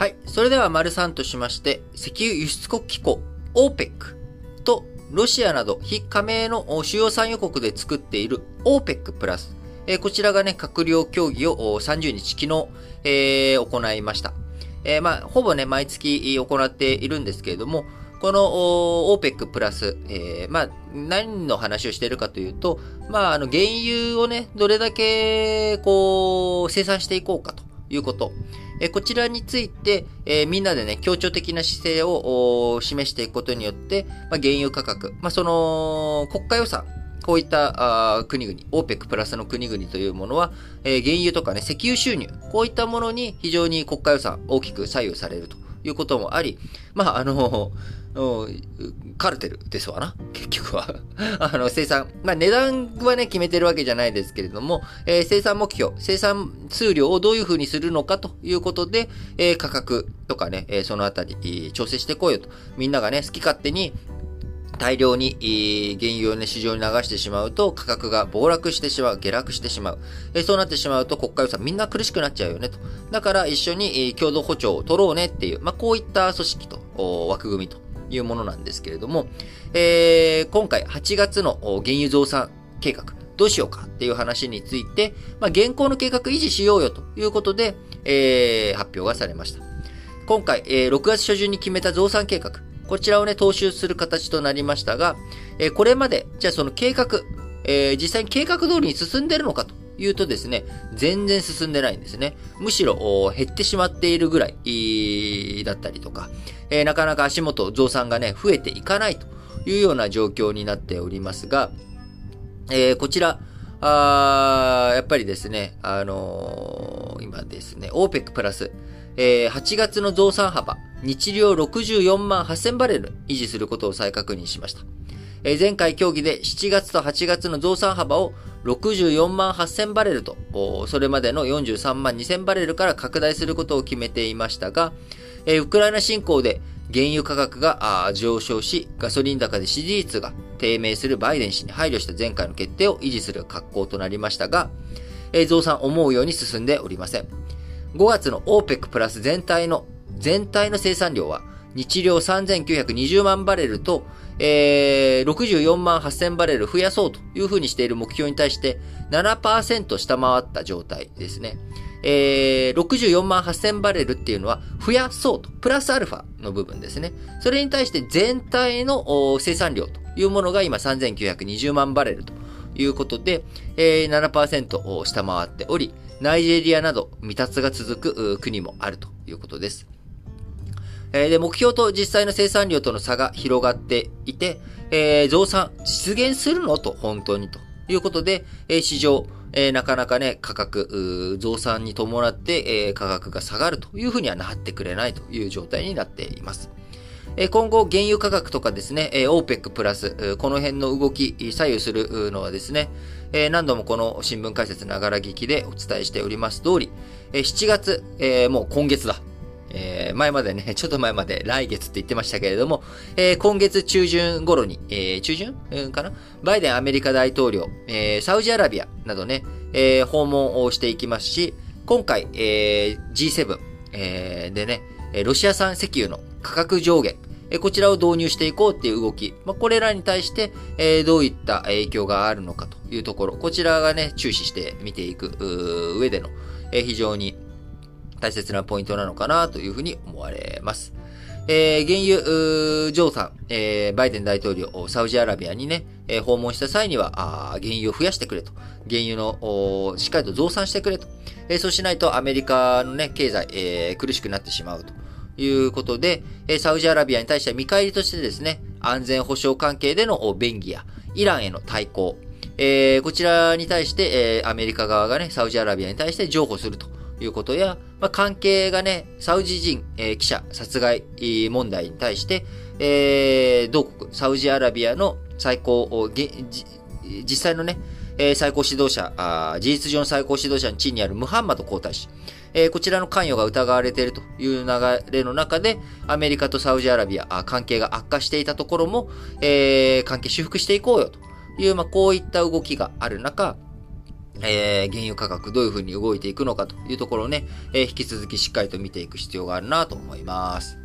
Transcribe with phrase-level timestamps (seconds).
[0.00, 0.16] はい。
[0.24, 3.20] それでは、丸3としまして、石油輸出国機構
[3.54, 4.16] OPEC
[4.64, 9.54] とロシアなど非加盟の主要産油国で作っている OPEC プラス、
[9.86, 12.68] えー、こちらがね、閣僚協議を30日昨日、
[13.04, 14.32] えー、行いました。
[14.84, 17.84] えー、まあ、ほぼね、毎月行っているんですけれども、
[18.22, 18.40] この
[19.14, 22.80] OPEC プラス、えー、まあ、何の話をしているかというと、
[23.10, 28.32] まあ、あの、原油をね、どれだけ、こう、生産していこうかということ。
[28.80, 36.84] えこちらについて、えみんなでね、協調的な姿勢を示していくことによって、まあ、原油価格、まあ、その、国家予算、
[37.22, 40.52] こういったあ国々、OPEC プラスの国々というものは、
[40.84, 46.58] えー、原油とかね、石油収入、こういったものに非常に国家予算大きく左右されるということもあり、
[46.94, 47.72] まあ、あの、
[49.18, 50.14] カルテルですわな。
[50.32, 50.94] 結局は
[51.38, 52.08] あの、生産。
[52.24, 62.48] まあ、値段はね、決めてるわけじゃないですけれども、えー、生産目標、生産数量をどういうふうにするのかということで、えー、価格とかね、えー、そのあたり、調整してこうよと。
[62.76, 62.90] みん。
[62.90, 63.92] ながね、好き勝手に、
[64.80, 65.36] 大量に
[66.00, 69.98] 原油をね、市場に流してしまうと価格が暴落してしまう、下落してしまう。
[70.32, 71.76] えそうなってしまうと国家予算みん。
[71.76, 72.78] な苦しくなっちゃうよねと。
[73.10, 77.76] だから一緒に共同歩調を取ろうねっていう、まあ、こういった組織と枠組みと
[78.10, 79.26] いうものなんですけれども、
[79.72, 83.04] えー、今回8月の原油増産計画、
[83.36, 89.62] どうしようかっていう話について、まあ、現行の計画維持しようよということで、えー、発表がされました。
[90.26, 92.52] 今回、えー、6月初旬に決めた増産計画、
[92.86, 95.16] こちらをね、踏襲する形となりましたが、
[95.58, 97.06] えー、これまで、じゃあその計画、
[97.64, 102.34] えー、実際に計画通りに進んでるのかというとですね、全然進んでないんですね。
[102.58, 106.30] むしろ減ってしまっているぐらいだったりとか、
[106.70, 109.26] えー、なかなか足元増産がね、増えていかないと
[109.68, 111.70] いうような状況になっておりますが、
[112.70, 113.40] えー、こちら、
[113.82, 118.72] あやっぱりですね、あのー、今ですね、OPEC プラス、
[119.16, 124.80] えー、8月の増産幅、日量64万8000バレル維持することを再確認しました。
[125.44, 128.32] えー、前回協議で7月と8月の増産幅を
[128.64, 130.36] 64万8000バレルと、
[130.86, 134.92] それまでの43万2000バレルから拡大することを決めていましたが、
[135.46, 136.60] ウクライナ侵攻で
[136.92, 144.70] 原油価格が上昇し、ガソリン高で支持率が低迷するバイデン氏に配慮した前回の決定を維持する格好となりましたが、
[145.48, 147.26] 増産思うように進んでおりません。
[147.94, 149.86] 5月の OPEC プラス全体の、
[150.18, 151.42] 全体の生産量は、
[151.74, 154.04] 日量3920万バレルと、
[154.42, 158.80] えー、64万8000バレル増やそうというふうにしている目標に対して
[159.10, 161.58] 7%下回った状態ですね。
[162.02, 167.12] えー、64万8000バレルっていうのは増やそうと、プラスアルファの部分ですね。
[167.40, 172.32] それに対して全体の生産量というものが今3920万バレルと
[172.74, 173.44] いうことで、
[173.76, 179.86] えー、7%を下回っており、ナイジェリアなど未達が続く国もあるということです。
[181.12, 184.60] えー、で、目標と実際の生産量との差が広がっていて、
[184.90, 186.78] えー、増産実現するの？
[186.78, 187.48] と、本当に？
[187.50, 196.70] ということで、えー、市場、え、なかなかね、価格、増産に伴って、え、価格が下がるというふうにはなってくれないという状態になっています。
[197.36, 202.90] え、今後、原油価格とかですね、えー、OPEC プラス、この辺の動き、左右するのはですね、
[203.32, 206.90] え、何度もこの新聞解説ながら聞きでお伝えしております通り、
[207.32, 209.20] え、7月、え、もう今月だ。
[210.14, 212.82] 前までね、 ちょっと前まで来月って言ってましたけれども、
[213.16, 216.12] えー、今月中旬頃に、えー、中旬、うん、かな？
[216.42, 221.54] バイデンアメリカ大統領、えー、サウジアラビアなどね、えー、訪問をしていきますし、
[221.86, 223.58] 今回、えー、G7、
[223.92, 224.82] えー、でね、
[225.24, 227.16] ロシア産石油の価格上限、
[227.50, 235.36] えこちらを導入していこうっていう動き、まあ、これらに対して、えどういった影響があるのかというところ、こちらがね、注視して見ていく
[235.98, 236.28] 上での、
[236.72, 237.34] え非常に
[238.20, 240.92] 大切なポイントなのかなというふうに思われます。
[241.48, 248.52] えー、原油、増産、えー、バイデン大統領、サウジアラビアにね、えー、訪問した際には、あ原油を増やしてくれと。
[248.88, 251.08] 原油の、しっかりと増産してくれと。
[251.48, 254.92] えー、そうしないとアメリカのね、経済、えー、苦しくなってしまうと
[255.42, 260.84] いうことで、えー、サウジアラビアに対しては見返りとしてですね、安全保障関係での便宜や、
[261.14, 262.16] イランへの対抗、
[262.58, 271.04] えー、こちらに対して、えー、アメリカ側がね、サウジアラビアに対して譲歩するということや、まあ、関係がね、サウジ人、えー、記者殺害
[271.50, 272.44] 問題に対して、
[272.78, 276.10] えー、同国、サウジアラビアの最高、
[277.24, 277.78] 実際のね、
[278.18, 282.08] えー、最高指導者あ、事実上の最高指導者の地位にあるムハンマド皇太子、
[282.52, 289.08] えー、こちらの関与が疑われているという流れの中で、アメリカとサウジアラビア、あ関係が悪化していたところも、
[289.40, 291.18] えー、関係修復していこうよと
[291.58, 293.56] いう、まあ、こういった動きがある中、
[294.42, 300.79] えー、原油価格どういう風に動いていくのかというところをね、えー、引き続きしっかりと見ていく必要があるなと思います。